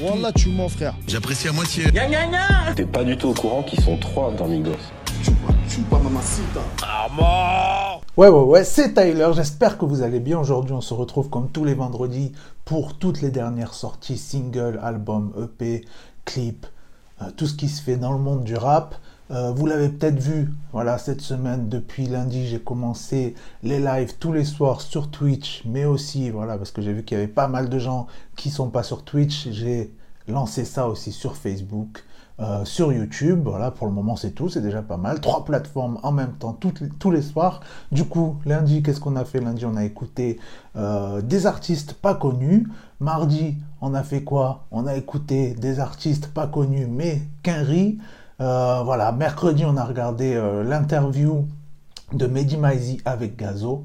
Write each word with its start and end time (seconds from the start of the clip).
Wallah, 0.00 0.32
tu 0.32 0.48
mens, 0.50 0.68
frère. 0.68 0.94
J'apprécie 1.06 1.48
à 1.48 1.52
moitié. 1.52 1.84
T'es 2.76 2.86
pas 2.86 3.04
du 3.04 3.16
tout 3.16 3.28
au 3.28 3.34
courant 3.34 3.62
qu'ils 3.62 3.80
sont 3.80 3.96
trois 3.96 4.32
dans 4.32 4.46
Migos. 4.46 4.72
Ouais, 8.16 8.28
ouais, 8.28 8.42
ouais, 8.42 8.64
c'est 8.64 8.94
Tyler. 8.94 9.28
J'espère 9.34 9.78
que 9.78 9.84
vous 9.84 10.02
allez 10.02 10.20
bien. 10.20 10.38
Aujourd'hui, 10.38 10.72
on 10.72 10.80
se 10.80 10.94
retrouve 10.94 11.28
comme 11.30 11.50
tous 11.50 11.64
les 11.64 11.74
vendredis 11.74 12.32
pour 12.64 12.98
toutes 12.98 13.20
les 13.20 13.30
dernières 13.30 13.74
sorties, 13.74 14.18
singles, 14.18 14.80
albums, 14.82 15.32
EP, 15.42 15.84
clips, 16.24 16.66
euh, 17.22 17.26
tout 17.36 17.46
ce 17.46 17.54
qui 17.54 17.68
se 17.68 17.82
fait 17.82 17.96
dans 17.96 18.12
le 18.12 18.18
monde 18.18 18.44
du 18.44 18.56
rap. 18.56 18.94
Euh, 19.30 19.52
vous 19.52 19.66
l'avez 19.66 19.90
peut-être 19.90 20.18
vu, 20.18 20.50
voilà, 20.72 20.96
cette 20.96 21.20
semaine, 21.20 21.68
depuis 21.68 22.06
lundi, 22.06 22.46
j'ai 22.46 22.60
commencé 22.60 23.34
les 23.62 23.78
lives 23.78 24.14
tous 24.18 24.32
les 24.32 24.44
soirs 24.44 24.80
sur 24.80 25.10
Twitch, 25.10 25.62
mais 25.66 25.84
aussi, 25.84 26.30
voilà, 26.30 26.56
parce 26.56 26.70
que 26.70 26.80
j'ai 26.80 26.94
vu 26.94 27.04
qu'il 27.04 27.18
y 27.18 27.20
avait 27.20 27.28
pas 27.28 27.46
mal 27.46 27.68
de 27.68 27.78
gens 27.78 28.06
qui 28.36 28.48
sont 28.48 28.70
pas 28.70 28.82
sur 28.82 29.04
Twitch, 29.04 29.48
j'ai 29.50 29.92
lancé 30.28 30.64
ça 30.64 30.88
aussi 30.88 31.12
sur 31.12 31.36
Facebook, 31.36 32.04
euh, 32.40 32.64
sur 32.64 32.92
YouTube, 32.92 33.40
voilà, 33.44 33.70
pour 33.70 33.86
le 33.86 33.92
moment 33.92 34.14
c'est 34.14 34.30
tout, 34.30 34.48
c'est 34.48 34.60
déjà 34.60 34.80
pas 34.80 34.96
mal. 34.96 35.20
Trois 35.20 35.44
plateformes 35.44 35.98
en 36.04 36.12
même 36.12 36.34
temps, 36.38 36.56
tous 36.98 37.10
les 37.10 37.22
soirs. 37.22 37.60
Du 37.90 38.04
coup, 38.04 38.36
lundi, 38.46 38.82
qu'est-ce 38.82 39.00
qu'on 39.00 39.16
a 39.16 39.24
fait? 39.24 39.40
Lundi, 39.40 39.66
on 39.66 39.76
a 39.76 39.84
écouté 39.84 40.38
euh, 40.76 41.20
des 41.20 41.46
artistes 41.46 41.94
pas 41.94 42.14
connus. 42.14 42.68
Mardi, 43.00 43.56
on 43.80 43.92
a 43.92 44.04
fait 44.04 44.22
quoi? 44.22 44.66
On 44.70 44.86
a 44.86 44.94
écouté 44.94 45.54
des 45.54 45.80
artistes 45.80 46.28
pas 46.28 46.46
connus, 46.46 46.86
mais 46.86 47.22
qu'un 47.42 47.62
riz. 47.62 47.98
Euh, 48.40 48.82
voilà, 48.84 49.10
mercredi, 49.10 49.64
on 49.64 49.76
a 49.76 49.84
regardé 49.84 50.34
euh, 50.34 50.62
l'interview 50.62 51.46
de 52.12 52.26
Mehdi 52.26 52.56
Maizi 52.56 53.00
avec 53.04 53.36
Gazo. 53.36 53.84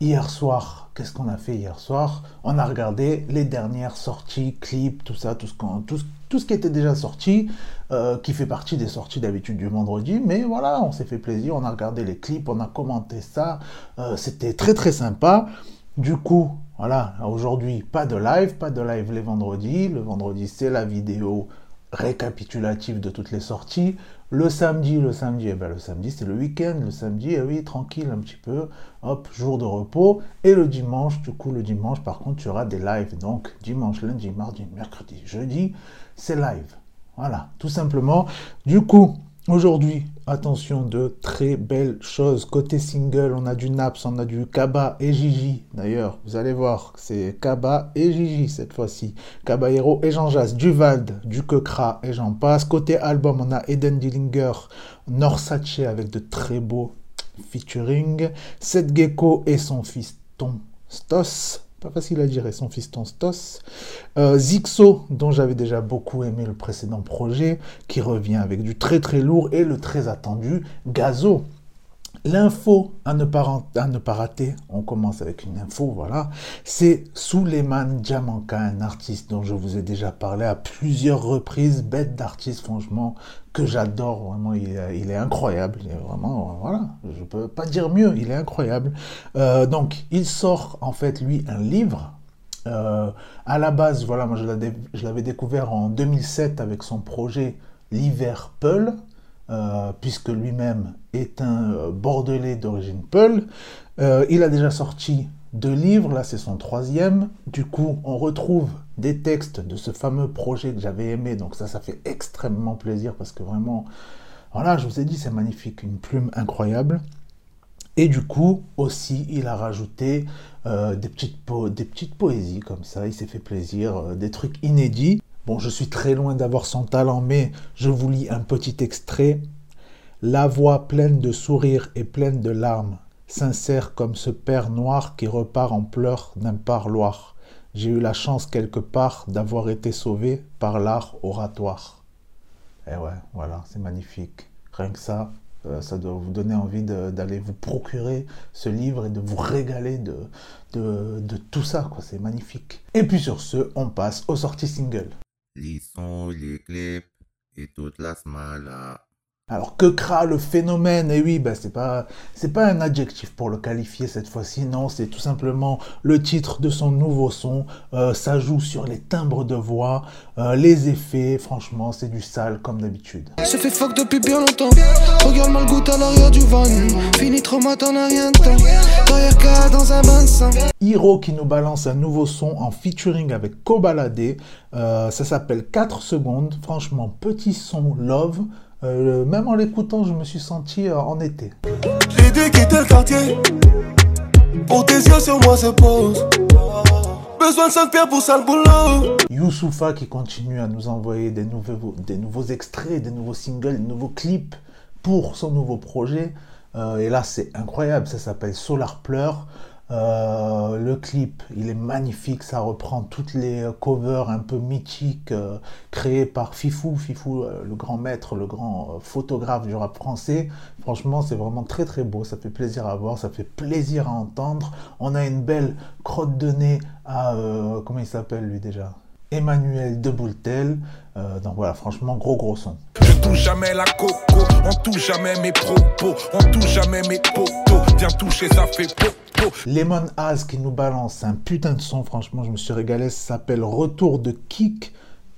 Hier 0.00 0.30
soir, 0.30 0.88
qu'est-ce 0.94 1.12
qu'on 1.12 1.28
a 1.28 1.36
fait 1.36 1.54
hier 1.56 1.78
soir? 1.78 2.22
On 2.42 2.58
a 2.58 2.64
regardé 2.64 3.26
les 3.28 3.44
dernières 3.44 3.96
sorties, 3.96 4.54
clips, 4.56 5.04
tout 5.04 5.14
ça, 5.14 5.34
tout 5.34 5.46
ce, 5.46 5.54
qu'on- 5.54 5.82
tout 5.82 5.98
ce, 6.38 6.44
qui 6.46 6.54
était 6.54 6.70
déjà 6.70 6.94
sorti, 6.94 7.50
euh, 7.92 8.16
qui 8.16 8.32
fait 8.32 8.46
partie 8.46 8.78
des 8.78 8.88
sorties 8.88 9.20
d'habitude 9.20 9.58
du 9.58 9.68
vendredi. 9.68 10.20
Mais 10.24 10.42
voilà, 10.42 10.82
on 10.82 10.90
s'est 10.90 11.04
fait 11.04 11.18
plaisir, 11.18 11.54
on 11.54 11.62
a 11.62 11.70
regardé 11.70 12.02
les 12.02 12.16
clips, 12.16 12.48
on 12.48 12.60
a 12.60 12.66
commenté 12.66 13.20
ça. 13.20 13.60
C'était 14.16 14.54
très 14.54 14.72
très 14.74 14.90
sympa. 14.90 15.46
Du 15.98 16.16
coup, 16.16 16.50
voilà, 16.78 17.14
aujourd'hui, 17.24 17.82
pas 17.82 18.06
de 18.06 18.16
live, 18.16 18.54
pas 18.56 18.70
de 18.70 18.80
live 18.80 19.12
les 19.12 19.20
vendredis. 19.20 19.88
Le 19.88 20.00
vendredi, 20.00 20.48
c'est 20.48 20.70
la 20.70 20.84
vidéo 20.86 21.46
récapitulative 21.92 23.00
de 23.00 23.10
toutes 23.10 23.30
les 23.30 23.40
sorties. 23.40 23.96
Le 24.30 24.48
samedi, 24.48 24.98
le 24.98 25.12
samedi, 25.12 25.48
eh 25.48 25.54
ben, 25.54 25.68
le 25.68 25.78
samedi 25.78 26.10
c'est 26.10 26.24
le 26.24 26.34
week-end. 26.34 26.80
Le 26.82 26.90
samedi, 26.90 27.34
eh 27.34 27.42
oui, 27.42 27.62
tranquille 27.64 28.08
un 28.10 28.18
petit 28.18 28.36
peu. 28.36 28.68
Hop, 29.02 29.28
jour 29.32 29.58
de 29.58 29.64
repos. 29.64 30.22
Et 30.42 30.54
le 30.54 30.66
dimanche, 30.66 31.20
du 31.22 31.32
coup, 31.32 31.52
le 31.52 31.62
dimanche, 31.62 32.00
par 32.02 32.18
contre, 32.18 32.42
tu 32.42 32.48
auras 32.48 32.64
des 32.64 32.78
lives. 32.78 33.18
Donc, 33.18 33.54
dimanche, 33.62 34.02
lundi, 34.02 34.30
mardi, 34.30 34.66
mercredi, 34.74 35.22
jeudi, 35.26 35.74
c'est 36.16 36.36
live. 36.36 36.76
Voilà, 37.16 37.50
tout 37.58 37.68
simplement. 37.68 38.26
Du 38.64 38.80
coup, 38.80 39.16
aujourd'hui, 39.48 40.04
attention, 40.26 40.82
de 40.82 41.16
très 41.20 41.56
belles 41.56 41.98
choses. 42.00 42.44
Côté 42.44 42.78
single, 42.78 43.34
on 43.36 43.46
a 43.46 43.54
du 43.54 43.70
Naps, 43.70 44.04
on 44.06 44.18
a 44.18 44.24
du 44.24 44.46
Kaba 44.46 44.96
et 45.00 45.12
Gigi. 45.12 45.64
D'ailleurs, 45.74 46.18
vous 46.24 46.36
allez 46.36 46.52
voir, 46.52 46.92
c'est 46.96 47.38
Kaba 47.40 47.90
et 47.94 48.12
Gigi 48.12 48.48
cette 48.48 48.72
fois-ci. 48.72 49.14
Caballero 49.44 50.00
et 50.02 50.10
Jean 50.10 50.28
Jass, 50.28 50.54
du 50.54 50.70
Vald, 50.70 51.20
du 51.24 51.42
Kekra 51.42 52.00
et 52.02 52.12
j'en 52.12 52.32
passe. 52.32 52.64
Côté 52.64 52.96
album, 52.98 53.40
on 53.40 53.52
a 53.52 53.62
Eden 53.68 53.98
Dillinger, 53.98 54.52
Norsace 55.08 55.80
avec 55.80 56.10
de 56.10 56.18
très 56.18 56.60
beaux 56.60 56.92
featuring. 57.50 58.30
Seth 58.60 58.96
Gecko 58.96 59.42
et 59.46 59.58
son 59.58 59.82
fiston 59.82 60.60
Stos. 60.88 61.60
Pas 61.82 61.90
facile 61.90 62.20
à 62.20 62.28
dire, 62.28 62.46
et 62.46 62.52
son 62.52 62.68
fiston 62.68 63.04
Stos. 63.04 63.60
Euh, 64.16 64.38
Zixo, 64.38 65.04
dont 65.10 65.32
j'avais 65.32 65.56
déjà 65.56 65.80
beaucoup 65.80 66.22
aimé 66.22 66.44
le 66.46 66.54
précédent 66.54 67.00
projet, 67.00 67.58
qui 67.88 68.00
revient 68.00 68.36
avec 68.36 68.62
du 68.62 68.78
très 68.78 69.00
très 69.00 69.20
lourd 69.20 69.48
et 69.50 69.64
le 69.64 69.78
très 69.78 70.06
attendu 70.06 70.64
Gazo. 70.86 71.42
L'info 72.24 72.92
à, 73.04 73.14
ne 73.14 73.24
pas 73.24 73.42
ne 73.42 74.10
rater, 74.10 74.54
on 74.68 74.82
commence 74.82 75.22
avec 75.22 75.42
une 75.42 75.58
info, 75.58 75.92
voilà, 75.92 76.30
c'est 76.62 77.02
Suleiman 77.14 77.96
Diamanka, 78.00 78.60
un 78.60 78.80
artiste 78.80 79.28
dont 79.28 79.42
je 79.42 79.54
vous 79.54 79.76
ai 79.76 79.82
déjà 79.82 80.12
parlé 80.12 80.44
à 80.44 80.54
plusieurs 80.54 81.20
reprises, 81.20 81.82
bête 81.82 82.14
d'artiste 82.14 82.64
franchement, 82.64 83.16
que 83.52 83.66
j'adore, 83.66 84.30
vraiment, 84.30 84.54
il 84.54 84.70
est, 84.70 85.16
incroyable, 85.16 85.80
il 85.84 85.90
est 85.90 85.96
vraiment, 85.96 86.58
voilà, 86.62 86.90
je 87.18 87.24
peux 87.24 87.48
pas 87.48 87.66
dire 87.66 87.88
mieux, 87.88 88.14
il 88.16 88.30
est 88.30 88.36
incroyable. 88.36 88.92
Euh, 89.34 89.66
donc, 89.66 90.04
il 90.12 90.24
sort 90.24 90.78
en 90.80 90.92
fait, 90.92 91.20
lui, 91.20 91.44
un 91.48 91.58
livre, 91.58 92.12
euh, 92.68 93.10
à 93.46 93.58
la 93.58 93.72
base, 93.72 94.04
voilà, 94.06 94.26
moi 94.26 94.36
je 94.36 95.04
l'avais 95.04 95.22
découvert 95.22 95.72
en 95.72 95.88
2007 95.88 96.60
avec 96.60 96.84
son 96.84 96.98
projet 96.98 97.56
L'hiver 97.90 98.52
Peul, 98.58 98.94
euh, 99.50 99.92
puisque 100.00 100.28
lui-même 100.28 100.94
est 101.12 101.40
un 101.40 101.72
euh, 101.72 101.90
Bordelais 101.90 102.54
d'origine 102.54 103.02
Peul. 103.02 103.48
Euh, 103.98 104.24
il 104.30 104.44
a 104.44 104.48
déjà 104.48 104.70
sorti 104.70 105.28
deux 105.52 105.74
livres, 105.74 106.12
là 106.12 106.22
c'est 106.22 106.38
son 106.38 106.56
troisième. 106.56 107.28
Du 107.48 107.64
coup, 107.64 107.98
on 108.04 108.16
retrouve 108.18 108.70
des 108.98 109.18
textes 109.18 109.60
de 109.60 109.74
ce 109.74 109.90
fameux 109.90 110.28
projet 110.28 110.72
que 110.72 110.80
j'avais 110.80 111.08
aimé, 111.10 111.34
donc 111.34 111.56
ça, 111.56 111.66
ça 111.66 111.80
fait 111.80 112.00
extrêmement 112.04 112.76
plaisir 112.76 113.14
parce 113.14 113.32
que 113.32 113.42
vraiment, 113.42 113.84
voilà, 114.52 114.78
je 114.78 114.86
vous 114.86 115.00
ai 115.00 115.04
dit, 115.04 115.16
c'est 115.16 115.32
magnifique, 115.32 115.82
une 115.82 115.98
plume 115.98 116.30
incroyable. 116.34 117.00
Et 117.96 118.08
du 118.08 118.22
coup, 118.22 118.62
aussi, 118.76 119.26
il 119.28 119.48
a 119.48 119.56
rajouté 119.56 120.24
des, 120.64 121.08
petites 121.10 122.14
poésies 122.14 122.60
comme 122.60 122.84
ça. 122.84 123.06
Il 123.06 123.12
s'est 123.12 123.26
fait 123.26 123.38
plaisir, 123.38 124.16
des 124.16 124.30
trucs 124.30 124.62
inédits. 124.62 125.20
Bon, 125.44 125.58
je 125.58 125.68
suis 125.68 125.88
très 125.88 126.14
loin 126.14 126.36
d'avoir 126.36 126.66
son 126.66 126.84
talent, 126.84 127.20
mais 127.20 127.50
je 127.74 127.90
vous 127.90 128.08
lis 128.08 128.28
un 128.30 128.38
petit 128.38 128.76
extrait. 128.78 129.40
La 130.22 130.46
voix 130.46 130.86
pleine 130.86 131.18
de 131.18 131.32
sourires 131.32 131.90
et 131.96 132.04
pleine 132.04 132.40
de 132.40 132.50
larmes, 132.50 132.98
sincère 133.26 133.96
comme 133.96 134.14
ce 134.14 134.30
père 134.30 134.70
noir 134.70 135.16
qui 135.16 135.26
repart 135.26 135.72
en 135.72 135.82
pleurs 135.82 136.32
d'un 136.36 136.54
parloir. 136.54 137.34
J'ai 137.74 137.90
eu 137.90 137.98
la 137.98 138.12
chance 138.12 138.46
quelque 138.46 138.78
part 138.78 139.24
d'avoir 139.26 139.68
été 139.68 139.90
sauvé 139.90 140.44
par 140.60 140.78
l'art 140.78 141.16
oratoire. 141.24 142.04
Et 142.86 142.94
ouais, 142.94 143.10
voilà, 143.34 143.64
c'est 143.66 143.80
magnifique. 143.80 144.48
Rien 144.72 144.90
que 144.90 144.98
ça, 145.00 145.32
euh, 145.66 145.80
ça 145.80 145.98
doit 145.98 146.12
vous 146.12 146.30
donner 146.30 146.54
envie 146.54 146.84
d'aller 146.84 147.40
vous 147.40 147.52
procurer 147.52 148.26
ce 148.52 148.68
livre 148.68 149.06
et 149.06 149.10
de 149.10 149.18
vous 149.18 149.36
régaler 149.36 149.98
de, 149.98 150.16
de, 150.74 151.18
de 151.18 151.36
tout 151.36 151.64
ça. 151.64 151.90
C'est 152.00 152.20
magnifique. 152.20 152.84
Et 152.94 153.02
puis 153.02 153.18
sur 153.18 153.40
ce, 153.40 153.72
on 153.74 153.88
passe 153.88 154.22
aux 154.28 154.36
sorties 154.36 154.68
singles. 154.68 155.10
Les 155.54 155.80
sons, 155.80 156.30
les 156.30 156.58
clips 156.60 157.12
et 157.56 157.68
toute 157.68 157.98
la 157.98 158.14
smala. 158.14 159.06
Alors 159.52 159.76
que 159.76 159.86
cra 159.86 160.24
le 160.24 160.38
phénomène? 160.38 161.10
Et 161.10 161.20
oui, 161.20 161.38
bah, 161.38 161.54
c'est 161.54 161.72
pas 161.72 162.06
c'est 162.34 162.54
pas 162.54 162.66
un 162.66 162.80
adjectif 162.80 163.30
pour 163.32 163.50
le 163.50 163.58
qualifier 163.58 164.06
cette 164.06 164.26
fois-ci. 164.26 164.64
Non, 164.64 164.88
c'est 164.88 165.08
tout 165.08 165.18
simplement 165.18 165.78
le 166.02 166.22
titre 166.22 166.62
de 166.62 166.70
son 166.70 166.90
nouveau 166.90 167.30
son. 167.30 167.66
Euh, 167.92 168.14
ça 168.14 168.38
joue 168.38 168.60
sur 168.60 168.86
les 168.86 168.98
timbres 168.98 169.44
de 169.44 169.54
voix, 169.54 170.04
euh, 170.38 170.56
les 170.56 170.88
effets. 170.88 171.36
Franchement, 171.36 171.92
c'est 171.92 172.08
du 172.08 172.22
sale 172.22 172.60
comme 172.62 172.80
d'habitude. 172.80 173.28
Fait 173.44 173.70
fuck 173.70 173.94
depuis 173.94 174.20
bien 174.20 174.40
longtemps. 174.40 174.70
Regarde 175.24 175.52
mal 175.52 175.66
goutte 175.66 175.88
à 175.90 175.98
l'arrière 175.98 176.30
du 176.30 176.40
van. 176.40 176.64
Fini 177.18 177.42
trop 177.42 177.60
matin, 177.60 177.92
n'a 177.92 178.06
rien 178.06 178.30
de 178.30 178.38
temps. 178.38 178.56
Derrière 179.06 179.36
K 179.36 179.70
dans 179.70 179.92
un 179.92 180.00
bain 180.00 180.22
de 180.22 180.26
sang. 180.26 180.50
Hiro 180.80 181.18
qui 181.20 181.32
nous 181.34 181.44
balance 181.44 181.86
un 181.86 181.94
nouveau 181.94 182.24
son 182.24 182.56
en 182.56 182.70
featuring 182.70 183.32
avec 183.32 183.62
Kobalade. 183.62 184.38
Euh, 184.74 185.10
ça 185.10 185.24
s'appelle 185.24 185.66
4 185.66 186.00
secondes. 186.00 186.54
Franchement, 186.62 187.14
petit 187.20 187.52
son 187.52 187.94
love. 187.98 188.40
Euh, 188.84 189.24
même 189.24 189.46
en 189.46 189.54
l'écoutant, 189.54 190.02
je 190.02 190.12
me 190.12 190.24
suis 190.24 190.40
senti 190.40 190.88
euh, 190.88 190.98
en 190.98 191.20
été. 191.20 191.52
J'ai 192.10 192.32
dû 192.32 192.50
quitter 192.50 192.78
le 192.78 192.84
quartier. 192.84 193.38
Pour 194.66 194.84
tes 194.84 194.94
yeux 194.94 195.20
sur 195.20 195.38
moi 195.40 195.56
se 195.56 195.68
pose. 195.68 196.26
Besoin 197.38 197.68
de 197.68 197.72
5 197.72 197.90
pierres 197.92 198.08
pour 198.08 198.20
ça 198.20 198.38
le 198.38 198.44
boulot. 198.44 199.16
Youssoufa 199.30 199.92
qui 199.92 200.08
continue 200.08 200.58
à 200.58 200.66
nous 200.66 200.88
envoyer 200.88 201.30
des 201.30 201.44
nouveaux, 201.44 201.94
des 201.96 202.16
nouveaux 202.16 202.42
extraits, 202.44 203.00
des 203.00 203.12
nouveaux 203.12 203.34
singles, 203.34 203.76
des 203.76 203.88
nouveaux 203.88 204.08
clips 204.08 204.56
pour 205.02 205.36
son 205.36 205.52
nouveau 205.52 205.76
projet. 205.76 206.34
Euh, 206.74 206.98
et 206.98 207.08
là, 207.08 207.22
c'est 207.22 207.56
incroyable. 207.56 208.08
Ça 208.08 208.18
s'appelle 208.18 208.54
Solar 208.54 209.00
Pleur. 209.02 209.46
Euh, 209.92 210.78
le 210.78 210.96
clip, 210.96 211.42
il 211.54 211.68
est 211.68 211.74
magnifique. 211.74 212.42
Ça 212.42 212.60
reprend 212.60 213.02
toutes 213.02 213.34
les 213.34 213.68
covers 213.78 214.30
un 214.30 214.38
peu 214.38 214.56
mythiques 214.56 215.32
euh, 215.32 215.58
créées 215.90 216.24
par 216.24 216.54
Fifou. 216.54 216.96
Fifou, 216.96 217.42
euh, 217.42 217.62
le 217.64 217.74
grand 217.74 217.98
maître, 217.98 218.34
le 218.34 218.46
grand 218.46 218.94
euh, 218.96 219.00
photographe 219.00 219.66
du 219.66 219.74
rap 219.74 219.94
français. 219.96 220.48
Franchement, 220.80 221.20
c'est 221.20 221.36
vraiment 221.36 221.62
très 221.62 221.84
très 221.84 222.04
beau. 222.04 222.24
Ça 222.24 222.38
fait 222.38 222.50
plaisir 222.50 222.86
à 222.86 222.96
voir. 222.96 223.18
Ça 223.18 223.28
fait 223.28 223.44
plaisir 223.44 224.08
à 224.08 224.12
entendre. 224.12 224.72
On 224.98 225.14
a 225.14 225.26
une 225.26 225.42
belle 225.42 225.76
crotte 226.04 226.38
de 226.38 226.50
nez 226.50 226.78
à. 227.04 227.34
comment 227.84 228.00
il 228.00 228.06
s'appelle 228.06 228.48
lui 228.48 228.60
déjà? 228.60 228.94
Emmanuel 229.32 230.00
de 230.00 230.10
Boultel. 230.10 230.78
Euh, 231.16 231.40
donc 231.40 231.56
voilà, 231.56 231.74
franchement, 231.74 232.16
gros 232.16 232.36
gros 232.36 232.56
son. 232.56 232.76
Je 233.00 233.12
touche 233.20 233.38
jamais 233.38 233.74
la 233.74 233.84
coco, 233.84 234.14
on 234.64 234.74
touche 234.82 235.06
jamais 235.06 235.38
mes 235.40 235.52
propos, 235.52 236.14
on 236.32 236.50
touche 236.50 236.68
jamais 236.68 237.02
mes 237.08 237.18
potos. 237.18 237.71
Bien 238.02 238.10
touché, 238.10 238.48
ça 238.48 238.66
fait 238.66 238.92
po, 238.96 239.06
po. 239.34 239.52
Lemon 239.64 240.06
As 240.16 240.42
qui 240.42 240.58
nous 240.58 240.72
balance 240.72 241.22
un 241.22 241.34
putain 241.34 241.74
de 241.74 241.80
son, 241.80 242.02
franchement, 242.02 242.42
je 242.42 242.50
me 242.50 242.56
suis 242.56 242.72
régalé. 242.72 243.10
Ça 243.10 243.34
s'appelle 243.34 243.62
Retour 243.62 244.18
de 244.18 244.32
Kick. 244.32 244.92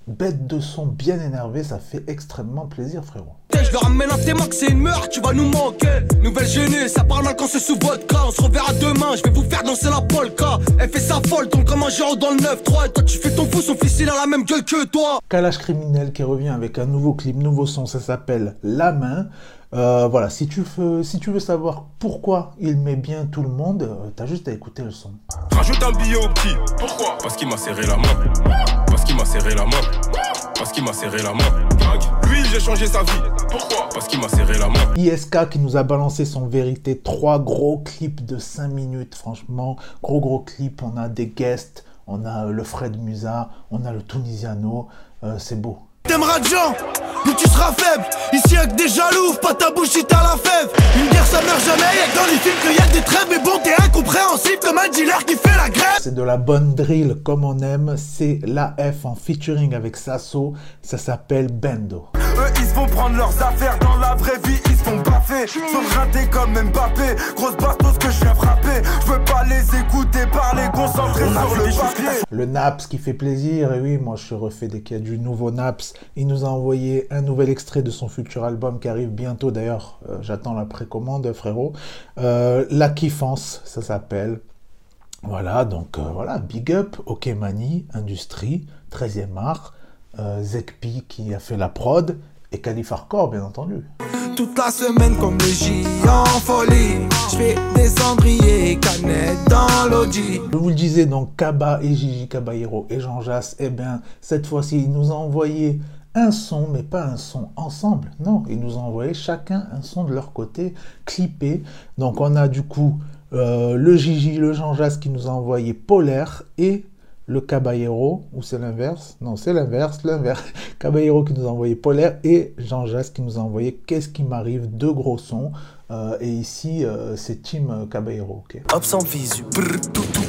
Bête 0.06 0.46
de 0.46 0.60
son 0.60 0.86
bien 0.86 1.20
énervé, 1.20 1.62
ça 1.62 1.78
fait 1.78 2.04
extrêmement 2.08 2.66
plaisir, 2.66 3.04
frérot. 3.04 3.36
Je 3.54 3.72
leur 3.72 3.82
ramène 3.82 4.10
un 4.10 4.18
témoin 4.18 4.46
que 4.46 4.54
c'est 4.54 4.68
une 4.68 4.80
meurtre, 4.80 5.08
tu 5.08 5.20
vas 5.20 5.32
nous 5.32 5.48
manquer. 5.48 6.00
Nouvelle 6.22 6.46
gênée, 6.46 6.88
ça 6.88 7.04
parle 7.04 7.24
mal 7.24 7.36
quand 7.36 7.46
c'est 7.46 7.58
sous 7.58 7.78
vodka. 7.78 8.18
On 8.26 8.30
se 8.30 8.42
reverra 8.42 8.72
demain, 8.74 9.14
je 9.16 9.22
vais 9.22 9.30
vous 9.30 9.48
faire 9.48 9.62
danser 9.62 9.88
la 9.88 10.00
polka. 10.00 10.58
Elle 10.78 10.90
fait 10.90 11.00
sa 11.00 11.20
folle, 11.26 11.48
donc 11.48 11.66
comme 11.66 11.82
un 11.82 11.88
géant 11.88 12.16
dans 12.16 12.30
le 12.30 12.36
9-3. 12.36 12.86
Et 12.86 12.92
toi, 12.92 13.02
tu 13.02 13.18
fais 13.18 13.30
ton 13.30 13.46
fou, 13.46 13.60
son 13.60 13.76
fils 13.76 13.98
il 14.00 14.08
a 14.08 14.14
la 14.14 14.26
même 14.26 14.44
gueule 14.44 14.64
que 14.64 14.84
toi. 14.86 15.20
Kalash 15.28 15.58
Criminel 15.58 16.12
qui 16.12 16.22
revient 16.22 16.48
avec 16.48 16.78
un 16.78 16.86
nouveau 16.86 17.14
clip, 17.14 17.36
nouveau 17.36 17.66
son, 17.66 17.86
ça 17.86 18.00
s'appelle 18.00 18.56
La 18.62 18.92
Main. 18.92 19.28
Euh, 19.74 20.06
voilà, 20.06 20.30
si 20.30 20.46
tu, 20.46 20.60
veux, 20.60 21.02
si 21.02 21.18
tu 21.18 21.32
veux 21.32 21.40
savoir 21.40 21.86
pourquoi 21.98 22.52
il 22.60 22.76
met 22.76 22.94
bien 22.94 23.26
tout 23.26 23.42
le 23.42 23.48
monde, 23.48 23.82
euh, 23.82 24.10
t'as 24.14 24.24
juste 24.24 24.46
à 24.46 24.52
écouter 24.52 24.82
le 24.82 24.92
son. 24.92 25.10
Rajoute 25.50 25.82
un 25.82 25.90
billet 25.90 26.16
au 26.16 26.28
petit. 26.28 26.54
Pourquoi? 26.78 27.18
Parce 27.20 27.34
qu'il 27.34 27.48
m'a 27.48 27.56
serré 27.56 27.84
la 27.84 27.96
main. 27.96 28.84
Parce 28.86 29.02
qu'il 29.02 29.16
m'a 29.16 29.24
serré 29.24 29.52
la 29.52 29.64
main. 29.64 29.80
Parce 30.56 30.70
qu'il 30.70 30.84
m'a 30.84 30.92
serré 30.92 31.22
la 31.22 31.32
main. 31.32 32.28
Lui, 32.28 32.44
j'ai 32.52 32.60
changé 32.60 32.86
sa 32.86 33.02
vie. 33.02 33.10
Pourquoi? 33.50 33.88
Parce 33.92 34.06
qu'il 34.06 34.20
m'a 34.20 34.28
serré 34.28 34.56
la 34.58 34.68
main. 34.68 34.94
ISK 34.96 35.48
qui 35.48 35.58
nous 35.58 35.76
a 35.76 35.82
balancé 35.82 36.24
son 36.24 36.46
vérité, 36.46 36.96
trois 36.98 37.40
gros 37.40 37.78
clips 37.78 38.24
de 38.24 38.38
5 38.38 38.68
minutes, 38.68 39.16
franchement, 39.16 39.76
gros 40.04 40.20
gros 40.20 40.38
clips, 40.38 40.82
on 40.84 40.96
a 40.96 41.08
des 41.08 41.26
guests, 41.26 41.84
on 42.06 42.24
a 42.24 42.46
le 42.46 42.62
Fred 42.62 42.96
Musa, 43.02 43.50
on 43.72 43.84
a 43.84 43.92
le 43.92 44.02
Tunisiano, 44.02 44.86
euh, 45.24 45.36
c'est 45.38 45.60
beau. 45.60 45.78
T'aimeras 46.06 46.38
de 46.38 46.44
gens, 46.44 46.74
mais 47.24 47.32
tu 47.34 47.48
seras 47.48 47.72
faible. 47.72 48.04
Ici 48.32 48.54
que 48.54 48.74
des 48.74 48.88
jaloux, 48.88 49.34
pas 49.40 49.54
ta 49.54 49.70
bouche 49.70 49.88
si 49.88 50.04
t'as 50.04 50.22
la 50.22 50.36
fève. 50.36 50.70
Une 50.96 51.10
guerre 51.10 51.26
ça 51.26 51.40
meurt 51.40 51.60
jamais, 51.64 51.80
y'a 51.80 52.06
que 52.12 52.16
dans 52.16 52.26
les 52.26 52.38
films 52.38 52.56
qu'il 52.62 52.72
y 52.72 52.78
a 52.78 52.92
des 52.92 53.04
trêves. 53.04 53.26
Mais 53.30 53.38
bon, 53.38 53.58
t'es 53.62 53.74
incompréhensible 53.82 54.58
comme 54.60 54.78
un 54.78 54.88
dealer 54.90 55.24
qui 55.24 55.34
fait 55.34 55.56
la 55.56 55.70
grève. 55.70 55.98
C'est 56.02 56.14
de 56.14 56.22
la 56.22 56.36
bonne 56.36 56.74
drill 56.74 57.16
comme 57.24 57.44
on 57.44 57.58
aime, 57.60 57.96
c'est 57.96 58.38
la 58.44 58.76
F 58.78 59.06
en 59.06 59.14
featuring 59.14 59.74
avec 59.74 59.96
Sasso, 59.96 60.52
ça 60.82 60.98
s'appelle 60.98 61.48
Bendo. 61.50 62.08
Eux 62.44 62.52
ils 62.58 62.66
se 62.66 62.74
vont 62.74 62.86
prendre 62.86 63.16
leurs 63.16 63.42
affaires 63.42 63.78
dans 63.78 63.96
la 63.96 64.14
vraie 64.16 64.38
vie, 64.44 64.60
ils 64.66 64.76
se 64.76 64.84
font 64.84 65.00
baffer. 65.00 65.46
Sont 65.46 65.98
ratés 65.98 66.28
comme 66.28 66.52
Mbappé, 66.52 67.16
grosse 67.36 67.56
bastos 67.56 67.96
que 67.98 68.10
je 68.10 68.20
viens 68.20 68.34
frapper. 68.34 68.82
Je 69.00 69.12
veux 69.12 69.24
pas 69.24 69.44
les 69.44 69.80
écouter 69.80 70.26
parler, 70.30 70.64
concentrés 70.74 71.24
sur 71.24 71.56
le 71.56 71.64
papier. 71.64 72.22
Le 72.30 72.44
Naps 72.44 72.86
qui 72.86 72.98
fait 72.98 73.14
plaisir, 73.14 73.72
et 73.72 73.80
oui, 73.80 73.96
moi 73.96 74.16
je 74.16 74.24
suis 74.24 74.34
refait 74.34 74.68
dès 74.68 74.82
qu'il 74.82 74.98
y 74.98 75.00
a 75.00 75.02
du 75.02 75.18
nouveau 75.18 75.50
Naps. 75.52 75.94
Il 76.16 76.26
nous 76.26 76.44
a 76.44 76.48
envoyé 76.48 77.06
un 77.10 77.22
nouvel 77.22 77.48
extrait 77.48 77.82
de 77.82 77.90
son 77.90 78.08
futur 78.08 78.44
album 78.44 78.78
qui 78.78 78.88
arrive 78.88 79.08
bientôt, 79.08 79.50
d'ailleurs, 79.50 80.00
euh, 80.10 80.18
j'attends 80.20 80.52
la 80.52 80.66
précommande, 80.66 81.32
frérot. 81.32 81.72
Euh, 82.18 82.66
la 82.70 82.90
kiffance, 82.90 83.62
ça 83.64 83.80
s'appelle. 83.80 84.40
Voilà, 85.22 85.64
donc 85.64 85.96
euh, 85.98 86.02
voilà, 86.12 86.38
Big 86.38 86.70
Up, 86.72 86.96
OK 87.06 87.26
Mani, 87.28 87.86
Industrie, 87.94 88.66
13e 88.92 89.38
art, 89.38 89.72
euh, 90.18 90.42
Zekpi 90.42 91.04
qui 91.08 91.34
a 91.34 91.38
fait 91.38 91.56
la 91.56 91.68
prod, 91.68 92.18
et 92.54 92.60
Calif 92.60 92.92
Hardcore, 92.92 93.30
bien 93.30 93.42
entendu. 93.42 93.84
Toute 94.36 94.56
la 94.56 94.70
semaine 94.70 95.16
comme 95.16 95.40
J 95.40 95.84
en 96.08 96.24
folie. 96.24 97.08
Je 97.30 97.36
fais 97.36 97.54
des 97.74 97.88
cendriers, 97.88 98.78
canettes 98.78 99.44
dans 99.50 99.90
l'audi. 99.90 100.40
Je 100.52 100.56
vous 100.56 100.68
le 100.68 100.74
disais, 100.74 101.06
donc 101.06 101.34
Kaba 101.36 101.80
et 101.82 101.92
Gigi 101.92 102.28
Caballero 102.28 102.86
et 102.90 103.00
Jean 103.00 103.20
Jass, 103.20 103.56
eh 103.58 103.70
bien, 103.70 104.02
cette 104.20 104.46
fois-ci, 104.46 104.78
ils 104.82 104.90
nous 104.90 105.10
ont 105.10 105.16
envoyé 105.16 105.80
un 106.14 106.30
son, 106.30 106.68
mais 106.72 106.84
pas 106.84 107.04
un 107.04 107.16
son 107.16 107.48
ensemble. 107.56 108.12
Non, 108.24 108.44
ils 108.48 108.60
nous 108.60 108.76
ont 108.76 108.82
envoyé 108.82 109.14
chacun 109.14 109.66
un 109.72 109.82
son 109.82 110.04
de 110.04 110.12
leur 110.12 110.32
côté, 110.32 110.74
clippé. 111.04 111.64
Donc 111.98 112.20
on 112.20 112.36
a 112.36 112.46
du 112.46 112.62
coup 112.62 113.00
euh, 113.32 113.74
le 113.74 113.96
Gigi, 113.96 114.36
le 114.36 114.52
Jean 114.52 114.74
Jass 114.74 114.96
qui 114.96 115.10
nous 115.10 115.26
a 115.26 115.30
envoyé 115.30 115.74
Polaire 115.74 116.44
et 116.56 116.86
le 117.26 117.40
Caballero, 117.40 118.24
ou 118.32 118.42
c'est 118.42 118.58
l'inverse? 118.58 119.16
Non, 119.20 119.36
c'est 119.36 119.52
l'inverse, 119.52 120.04
l'inverse. 120.04 120.44
Caballero 120.78 121.24
qui 121.24 121.32
nous 121.32 121.46
a 121.46 121.50
envoyé 121.50 121.74
Polaire 121.74 122.18
et 122.24 122.54
Jean 122.58 122.86
Jass 122.86 123.10
qui 123.10 123.22
nous 123.22 123.38
a 123.38 123.40
envoyé 123.40 123.74
Qu'est-ce 123.86 124.08
qui 124.08 124.22
m'arrive 124.22 124.66
Deux 124.66 124.92
gros 124.92 125.18
sons. 125.18 125.52
Euh, 125.90 126.16
et 126.20 126.28
ici, 126.28 126.84
euh, 126.84 127.16
c'est 127.16 127.42
Team 127.42 127.86
Caballero. 127.90 128.44
ok. 128.44 128.62
Hop 128.74 128.84
sans 128.84 129.04
visu, 129.04 129.42
brr, 129.42 129.80
tout, 129.92 130.02
tout. 130.12 130.24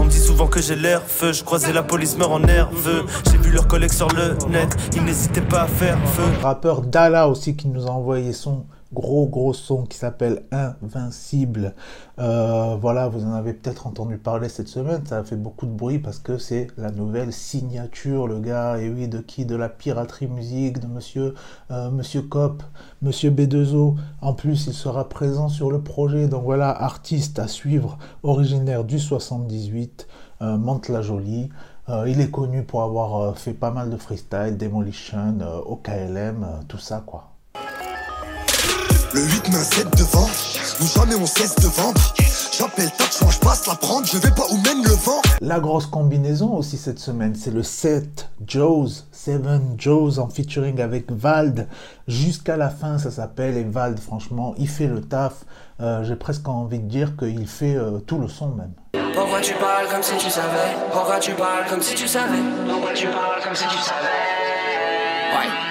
On 0.00 0.04
me 0.04 0.10
dit 0.10 0.18
souvent 0.18 0.46
que 0.46 0.60
j'ai 0.60 0.76
l'air 0.76 1.02
feu, 1.02 1.32
je 1.32 1.44
croisais 1.44 1.72
la 1.72 1.82
police 1.82 2.16
meurt 2.16 2.32
en 2.32 2.40
nerveux. 2.40 3.04
J'ai 3.30 3.36
vu 3.36 3.50
leurs 3.50 3.68
collègues 3.68 3.92
sur 3.92 4.08
le 4.08 4.36
net, 4.48 4.74
ils 4.96 5.04
n'hésitaient 5.04 5.40
pas 5.42 5.62
à 5.62 5.66
faire 5.66 5.98
feu. 6.08 6.22
rappeur 6.42 6.80
Dala 6.82 7.28
aussi 7.28 7.54
qui 7.54 7.68
nous 7.68 7.86
a 7.86 7.90
envoyé 7.90 8.32
son 8.32 8.64
gros 8.92 9.26
gros 9.26 9.52
son 9.52 9.84
qui 9.84 9.96
s'appelle 9.96 10.44
Invincible. 10.50 11.74
Euh, 12.18 12.76
voilà, 12.80 13.08
vous 13.08 13.24
en 13.24 13.32
avez 13.32 13.54
peut-être 13.54 13.86
entendu 13.86 14.18
parler 14.18 14.48
cette 14.48 14.68
semaine, 14.68 15.04
ça 15.06 15.18
a 15.18 15.24
fait 15.24 15.36
beaucoup 15.36 15.66
de 15.66 15.72
bruit 15.72 15.98
parce 15.98 16.18
que 16.18 16.38
c'est 16.38 16.68
la 16.76 16.90
nouvelle 16.90 17.32
signature, 17.32 18.28
le 18.28 18.38
gars, 18.38 18.78
et 18.78 18.88
oui, 18.90 19.08
de 19.08 19.18
qui? 19.18 19.46
De 19.46 19.56
la 19.56 19.68
piraterie 19.68 20.26
musique, 20.26 20.78
de 20.78 20.86
monsieur, 20.86 21.34
euh, 21.70 21.90
monsieur 21.90 22.22
Cop, 22.22 22.62
monsieur 23.00 23.30
B2O. 23.30 23.96
En 24.20 24.34
plus, 24.34 24.66
il 24.66 24.74
sera 24.74 25.08
présent 25.08 25.48
sur 25.48 25.70
le 25.70 25.82
projet, 25.82 26.28
donc 26.28 26.44
voilà, 26.44 26.70
artiste 26.70 27.38
à 27.38 27.48
suivre, 27.48 27.98
originaire 28.22 28.84
du 28.84 28.98
78, 28.98 30.06
euh, 30.42 30.58
Mantes-la-Jolie. 30.58 31.48
Euh, 31.88 32.08
il 32.08 32.20
est 32.20 32.30
connu 32.30 32.62
pour 32.62 32.82
avoir 32.82 33.36
fait 33.36 33.54
pas 33.54 33.70
mal 33.70 33.90
de 33.90 33.96
freestyle, 33.96 34.56
Demolition, 34.56 35.38
OKLM, 35.66 36.46
tout 36.68 36.78
ça 36.78 37.02
quoi. 37.04 37.31
Le 39.14 39.20
8 39.20 39.50
main 39.52 39.58
7 39.62 39.90
devant, 39.98 40.26
nous 40.80 40.86
jamais 40.86 41.14
on 41.16 41.26
cesse 41.26 41.54
de 41.56 41.66
vendre. 41.66 42.00
J'appelle 42.56 42.90
moi 43.20 43.30
je 43.30 43.38
passe 43.40 43.66
la 43.66 43.74
prendre, 43.74 44.06
je 44.06 44.16
vais 44.16 44.30
pas 44.30 44.44
où 44.50 44.56
mène 44.56 44.82
le 44.82 44.90
vent. 44.94 45.20
La 45.40 45.60
grosse 45.60 45.84
combinaison 45.86 46.54
aussi 46.54 46.78
cette 46.78 46.98
semaine, 46.98 47.34
c'est 47.34 47.50
le 47.50 47.62
7 47.62 48.30
Joes, 48.46 49.04
7 49.12 49.42
Joes 49.76 50.18
en 50.18 50.28
featuring 50.28 50.80
avec 50.80 51.10
Vald. 51.12 51.68
Jusqu'à 52.08 52.56
la 52.56 52.70
fin, 52.70 52.98
ça 52.98 53.10
s'appelle. 53.10 53.56
Et 53.58 53.64
Vald, 53.64 53.98
franchement, 53.98 54.54
il 54.56 54.68
fait 54.68 54.86
le 54.86 55.02
taf. 55.02 55.44
Euh, 55.80 56.02
J'ai 56.04 56.16
presque 56.16 56.48
envie 56.48 56.78
de 56.78 56.88
dire 56.88 57.16
qu'il 57.16 57.46
fait 57.46 57.76
euh, 57.76 57.98
tout 57.98 58.18
le 58.18 58.28
son 58.28 58.48
même. 58.48 58.72
Pourquoi 59.14 59.40
tu 59.40 59.52
parles 59.54 59.88
comme 59.90 60.02
si 60.02 60.16
tu 60.16 60.30
savais? 60.30 60.74
Pourquoi 60.90 61.18
tu 61.18 61.32
parles 61.32 61.66
comme 61.68 61.82
si 61.82 61.94
tu 61.94 62.08
savais? 62.08 62.38
Pourquoi 62.66 62.92
tu 62.94 63.06
parles 63.08 63.42
comme 63.44 63.54
si 63.54 63.64
tu 63.64 63.76
savais? 63.78 64.08
Ouais. 65.36 65.61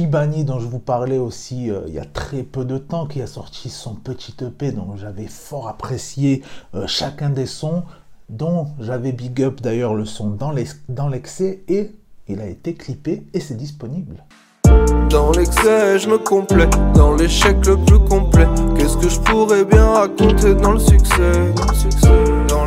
Shibani, 0.00 0.44
dont 0.44 0.58
je 0.58 0.66
vous 0.66 0.78
parlais 0.78 1.16
aussi 1.16 1.70
euh, 1.70 1.80
il 1.88 1.94
y 1.94 1.98
a 1.98 2.04
très 2.04 2.42
peu 2.42 2.66
de 2.66 2.76
temps, 2.76 3.06
qui 3.06 3.22
a 3.22 3.26
sorti 3.26 3.70
son 3.70 3.94
petit 3.94 4.34
EP, 4.44 4.70
dont 4.70 4.94
j'avais 4.94 5.26
fort 5.26 5.68
apprécié 5.68 6.42
euh, 6.74 6.86
chacun 6.86 7.30
des 7.30 7.46
sons, 7.46 7.82
dont 8.28 8.66
j'avais 8.78 9.12
big 9.12 9.40
up 9.42 9.62
d'ailleurs 9.62 9.94
le 9.94 10.04
son 10.04 10.28
dans 10.28 10.50
l'ex- 10.50 10.82
dans 10.90 11.08
l'excès, 11.08 11.62
et 11.68 11.92
il 12.28 12.42
a 12.42 12.46
été 12.46 12.74
clippé 12.74 13.26
et 13.32 13.40
c'est 13.40 13.56
disponible. 13.56 14.22
Dans 15.08 15.30
l'excès, 15.32 15.98
je 15.98 16.10
me 16.10 16.18
complais. 16.18 16.68
Dans 16.94 17.14
l'échec 17.14 17.64
le 17.64 17.78
plus 17.78 18.00
complet. 18.00 18.46
Qu'est-ce 18.76 18.98
que 18.98 19.08
je 19.08 19.18
pourrais 19.20 19.64
bien 19.64 19.92
raconter 19.92 20.54
dans 20.56 20.72
le 20.72 20.78
succès 20.78 21.54
Dans 21.56 21.72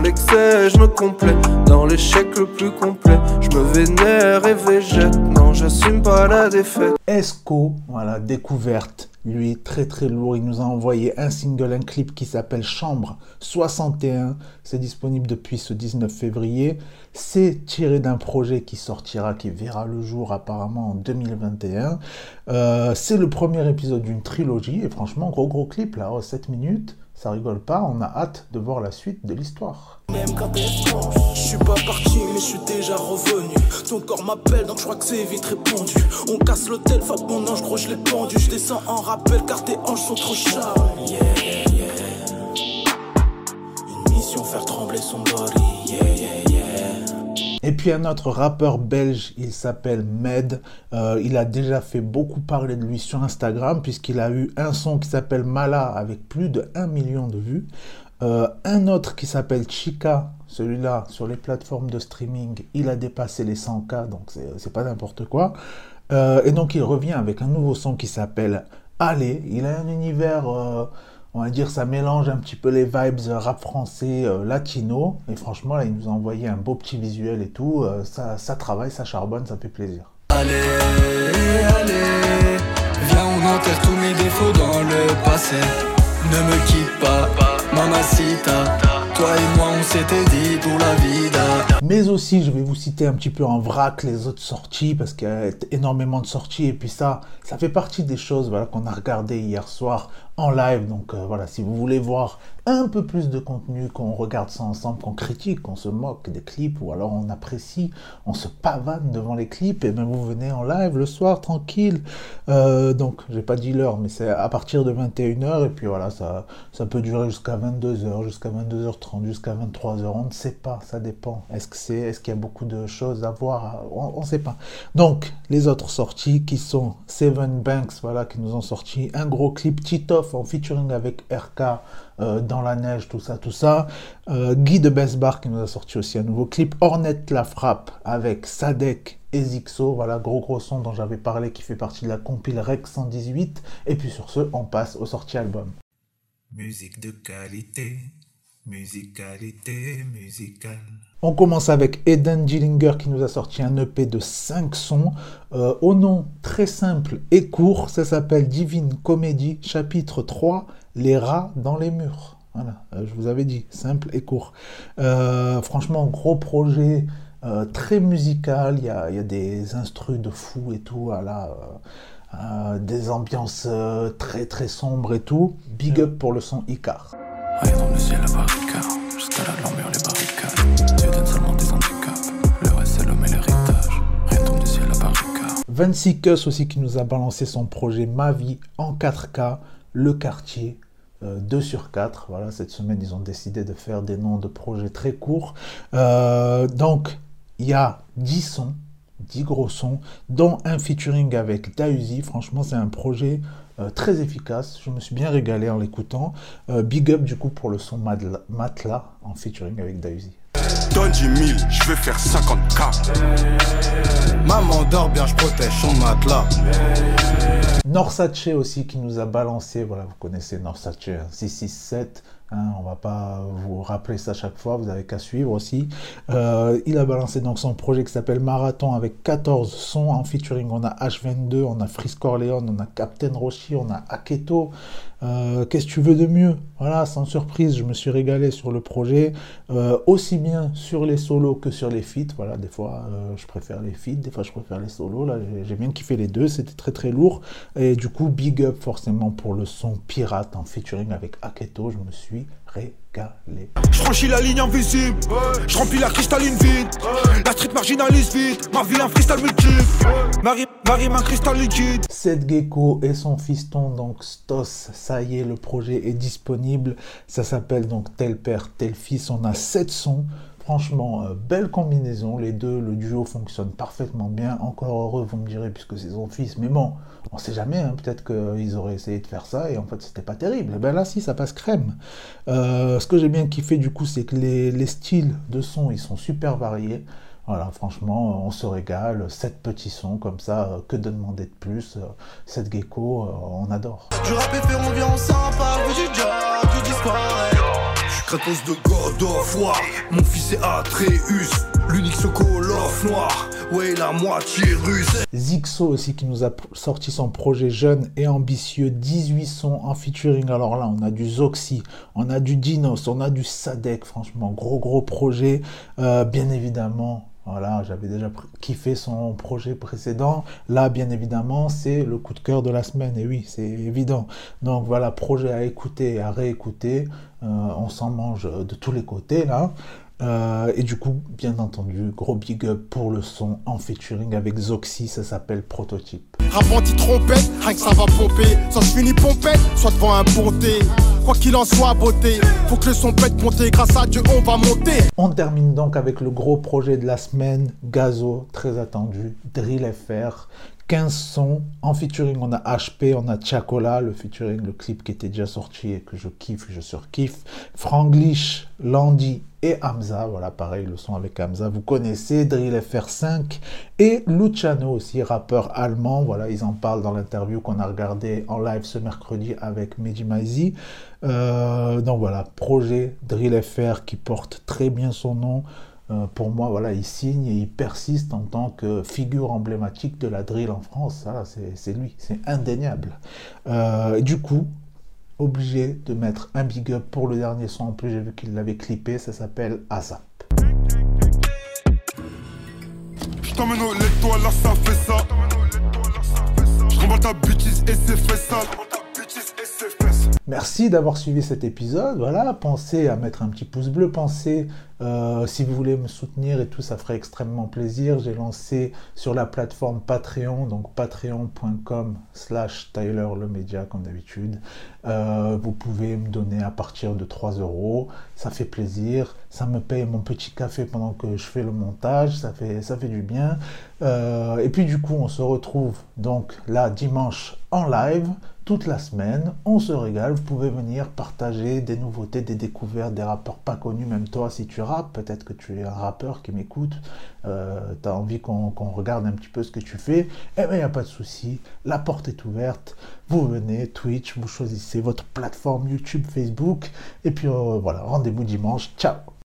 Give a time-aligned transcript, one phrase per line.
[0.01, 1.35] l'excès, je me complais.
[1.65, 3.19] Dans l'échec le plus complet.
[3.41, 5.15] Je me vénère et végète.
[5.17, 6.95] Non, j'assume pas la défaite.
[7.07, 9.09] Esco, voilà, découverte.
[9.25, 10.37] Lui, très très lourd.
[10.37, 14.37] Il nous a envoyé un single, un clip qui s'appelle Chambre 61.
[14.63, 16.77] C'est disponible depuis ce 19 février.
[17.11, 21.99] C'est tiré d'un projet qui sortira, qui verra le jour apparemment en 2021.
[22.47, 24.81] Euh, c'est le premier épisode d'une trilogie.
[24.83, 26.97] Et franchement, gros gros clip là, oh, 7 minutes.
[27.13, 27.83] Ça rigole pas.
[27.83, 29.98] On a hâte de voir la suite de l'histoire.
[30.11, 33.53] Même quand elle franche, je suis pas parti, mais je suis déjà revenu.
[33.87, 35.93] Ton corps m'appelle, donc je crois que c'est vite répondu.
[36.31, 38.35] On casse l'hôtel, fa mon ange, gros, je l'ai pendu.
[38.39, 40.99] Je descends en rappel car tes hanches sont trop charmes.
[41.07, 41.19] Yeah,
[41.71, 41.85] yeah.
[43.87, 45.61] Une mission, faire trembler son body.
[45.87, 46.39] Yeah, yeah.
[47.61, 50.61] Et puis un autre rappeur belge, il s'appelle Med.
[50.93, 54.73] Euh, il a déjà fait beaucoup parler de lui sur Instagram puisqu'il a eu un
[54.73, 57.67] son qui s'appelle Mala avec plus de 1 million de vues.
[58.21, 63.43] Euh, un autre qui s'appelle Chica, celui-là sur les plateformes de streaming, il a dépassé
[63.43, 65.53] les 100K, donc c'est pas n'importe quoi.
[66.11, 68.65] Euh, et donc il revient avec un nouveau son qui s'appelle
[68.97, 69.43] Allez.
[69.47, 70.85] Il a un univers, euh,
[71.33, 75.19] on va dire, ça mélange un petit peu les vibes rap français latino.
[75.31, 77.85] Et franchement, là, il nous a envoyé un beau petit visuel et tout.
[78.03, 80.11] Ça, ça travaille, ça charbonne, ça fait plaisir.
[80.29, 80.49] Allez,
[81.79, 82.57] allez,
[83.07, 85.55] viens, on enterre tous mes défauts dans le passé.
[86.31, 87.48] Ne me quitte pas,
[89.15, 90.89] Toi et moi, on s'était dit pour la.
[91.81, 95.13] Mais aussi, je vais vous citer un petit peu en vrac les autres sorties parce
[95.13, 96.67] qu'il y a énormément de sorties.
[96.67, 100.51] Et puis ça, ça fait partie des choses voilà, qu'on a regardé hier soir en
[100.51, 100.87] live.
[100.87, 104.63] Donc euh, voilà, si vous voulez voir un peu plus de contenu, qu'on regarde ça
[104.63, 107.91] ensemble, qu'on critique, qu'on se moque des clips, ou alors on apprécie,
[108.25, 112.01] on se pavane devant les clips, et bien vous venez en live le soir, tranquille.
[112.47, 116.09] Euh, donc, j'ai pas dit l'heure, mais c'est à partir de 21h, et puis voilà,
[116.09, 120.99] ça, ça peut durer jusqu'à 22h, jusqu'à 22h30, jusqu'à 23h, on ne sait pas, ça
[120.99, 121.45] dépend.
[121.51, 123.81] Est-ce que c'est, est-ce qu'il y a beaucoup de choses à voir?
[123.91, 124.57] On ne sait pas.
[124.93, 129.51] Donc, les autres sorties qui sont Seven Banks, voilà, qui nous ont sorti un gros
[129.51, 131.61] clip Titoff en featuring avec RK,
[132.19, 133.87] euh, dans la neige, tout ça, tout ça.
[134.29, 136.75] Euh, Guy de Besbar qui nous a sorti aussi un nouveau clip.
[136.81, 139.93] Hornet la frappe avec Sadek et Zixo.
[139.93, 143.63] Voilà, gros gros son dont j'avais parlé qui fait partie de la compile Rec 118.
[143.87, 145.71] Et puis sur ce, on passe au sorties album.
[146.51, 147.99] Musique de qualité,
[148.69, 150.77] musicalité musicale.
[151.21, 155.11] On commence avec Eden Gillinger qui nous a sorti un EP de 5 sons
[155.53, 157.89] euh, au nom très simple et court.
[157.89, 162.37] Ça s'appelle Divine Comedy, chapitre 3 les rats dans les murs.
[162.53, 164.53] Voilà, euh, je vous avais dit, simple et court.
[164.99, 167.05] Euh, franchement, gros projet,
[167.73, 168.79] très musical.
[168.79, 171.49] Il y a, des instrus de fou et tout, voilà,
[172.79, 173.65] des ambiances
[174.17, 175.55] très très sombres et tout.
[175.69, 177.15] Big up pour le son Icar.
[177.77, 179.53] Dans le ciel à barricade, jusqu'à la
[179.91, 180.97] les barricades.
[180.97, 184.01] Dieu donne seulement des handicaps, le reste c'est l'homme et l'héritage.
[184.27, 185.63] Rien tombe du ciel à barricade.
[185.67, 189.57] 26 Kus aussi qui nous a balancé son projet Ma vie en 4K,
[189.93, 190.79] le quartier
[191.21, 192.27] 2 euh, sur 4.
[192.29, 195.53] Voilà, cette semaine, ils ont décidé de faire des noms de projets très courts.
[195.93, 197.17] Euh, donc,
[197.57, 198.73] il y a 10 sons,
[199.19, 202.21] 10 gros sons, dont un featuring avec Dausi.
[202.21, 203.41] Franchement, c'est un projet
[203.79, 204.79] euh, très efficace.
[204.83, 206.33] Je me suis bien régalé en l'écoutant.
[206.67, 210.39] big up du coup pour le son Matla en featuring avec Dausi.
[210.93, 211.19] Donne 10
[211.55, 212.89] 000, je vais faire 50K.
[214.45, 216.47] Maman dort bien, je protège son matelas.
[217.85, 220.97] Norsace aussi qui nous a balancé, voilà, vous connaissez Norsace,
[221.31, 225.89] 667, hein, on va pas vous rappeler ça chaque fois, vous avez qu'à suivre aussi.
[226.29, 230.69] Euh, il a balancé donc son projet qui s'appelle Marathon avec 14 sons en featuring.
[230.71, 234.71] On a H22, on a Frisk Corleone, on a Captain Roshi, on a Aketo,
[235.21, 236.55] euh, qu'est-ce que tu veux de mieux?
[236.79, 239.33] Voilà, sans surprise, je me suis régalé sur le projet,
[239.69, 242.33] euh, aussi bien sur les solos que sur les feats.
[242.37, 245.25] Voilà, des fois euh, je préfère les feats, des fois je préfère les solos.
[245.25, 247.41] Là, j'ai bien kiffé les deux, c'était très très lourd.
[247.75, 251.97] Et du coup, big up forcément pour le son pirate en featuring avec Aketo, je
[251.97, 253.69] me suis régalé.
[253.91, 255.17] Je franchis la ligne invisible,
[255.67, 256.87] je remplis la cristalline vide,
[257.45, 259.83] la street marginalise vite, ma vie un freestyle multiple,
[260.43, 262.05] Marie, Marie un cristal liquide.
[262.09, 266.95] Seth Gecko et son fiston, donc Stos, ça y est, le projet est disponible,
[267.27, 270.25] ça s'appelle donc Tel Père, Tel Fils, on a 7 sons,
[270.69, 274.59] Franchement, euh, belle combinaison, les deux, le duo fonctionne parfaitement bien.
[274.61, 276.59] Encore heureux, vous me direz, puisque c'est son fils.
[276.59, 276.93] Mais bon,
[277.31, 280.21] on sait jamais, hein, peut-être qu'ils auraient essayé de faire ça et en fait c'était
[280.21, 280.73] pas terrible.
[280.73, 281.95] Et eh ben là, si, ça passe crème.
[282.47, 285.97] Euh, ce que j'ai bien kiffé du coup, c'est que les, styles de son, ils
[285.97, 287.03] sont super variés.
[287.47, 289.25] Voilà, franchement, on se régale.
[289.31, 291.97] Sept petits sons comme ça, euh, que de demander de plus
[292.45, 294.09] Sept gecko, on adore.
[298.29, 300.55] De mon fils
[301.89, 302.13] l'unique
[303.03, 303.49] noir,
[303.97, 304.65] la moitié.
[305.33, 310.47] Zixo aussi qui nous a sorti son projet jeune et ambitieux, 18 sons en featuring.
[310.51, 311.81] Alors là, on a du Zoxy,
[312.13, 315.63] on a du Dinos, on a du Sadek, franchement, gros gros projet.
[315.97, 318.29] Euh, bien évidemment, voilà, j'avais déjà
[318.61, 320.43] kiffé son projet précédent.
[320.67, 323.17] Là, bien évidemment, c'est le coup de cœur de la semaine.
[323.17, 324.27] Et oui, c'est évident.
[324.61, 327.07] Donc voilà, projet à écouter et à réécouter.
[327.43, 329.71] Euh, on s'en mange de tous les côtés là.
[330.21, 334.57] Euh, et du coup, bien entendu, gros big up pour le son en featuring avec
[334.57, 336.35] Zoxy, ça s'appelle Prototype.
[336.51, 336.65] Rap
[336.97, 338.57] trompette, rien que ça va pomper.
[338.69, 340.79] Ça se finit pompette, soit devant un ponté.
[341.23, 343.71] Quoi qu'il en soit, beauté, faut que le son pète monter.
[343.71, 345.03] Grâce à Dieu, on va monter.
[345.15, 350.49] On termine donc avec le gros projet de la semaine, Gazo, très attendu, Drill FR.
[350.89, 351.61] 15 sons.
[351.83, 355.45] En featuring, on a HP, on a Chacola, le featuring, le clip qui était déjà
[355.45, 357.43] sorti et que je kiffe, je surkiffe.
[357.75, 363.59] Franglish, Landy et Hamza, voilà pareil le son avec Hamza, vous connaissez, Drill FR5
[363.99, 368.59] et Luciano aussi, rappeur allemand, voilà ils en parlent dans l'interview qu'on a regardé en
[368.59, 370.73] live ce mercredi avec Mehdi Maizi.
[371.23, 375.63] Euh, donc voilà, projet Drill FR qui porte très bien son nom.
[376.11, 380.27] Euh, pour moi, voilà, il signe et il persiste en tant que figure emblématique de
[380.27, 381.21] la drill en France.
[381.23, 381.43] Ça,
[381.75, 383.19] c'est lui, c'est indéniable.
[383.67, 384.67] Euh, du coup,
[385.37, 387.85] obligé de mettre un big up pour le dernier son.
[387.85, 389.17] En plus, j'ai vu qu'il l'avait clippé.
[389.17, 390.21] Ça s'appelle ASAP.
[396.89, 398.88] Je ta bêtise et c'est fait ça.
[400.49, 402.17] Merci d'avoir suivi cet épisode.
[402.17, 404.65] Voilà, pensez à mettre un petit pouce bleu, pensez
[405.01, 408.19] euh, si vous voulez me soutenir et tout, ça ferait extrêmement plaisir.
[408.19, 414.59] J'ai lancé sur la plateforme Patreon, donc patreon.com slash Tyler le média comme d'habitude.
[415.05, 418.09] Euh, vous pouvez me donner à partir de 3 euros.
[418.35, 419.37] Ça fait plaisir.
[419.49, 422.37] Ça me paye mon petit café pendant que je fais le montage.
[422.37, 423.57] Ça fait, du bien.
[424.01, 428.27] Euh, et puis du coup, on se retrouve donc là dimanche en live
[428.65, 429.53] toute la semaine.
[429.65, 430.33] On se régale.
[430.33, 434.05] Vous pouvez venir partager des nouveautés, des découvertes, des rappeurs pas connus.
[434.05, 436.93] Même toi, si tu rappes, peut-être que tu es un rappeur qui m'écoute.
[437.45, 440.27] Euh, tu as envie qu'on regarde un petit peu ce que tu fais.
[440.57, 441.59] Eh bien, il n'y a pas de souci.
[441.85, 442.95] La porte est ouverte.
[443.27, 446.91] Vous venez, Twitch, vous choisissez votre plateforme YouTube, Facebook.
[447.23, 448.91] Et puis euh, voilà, rendez-vous dimanche.
[448.97, 449.29] Ciao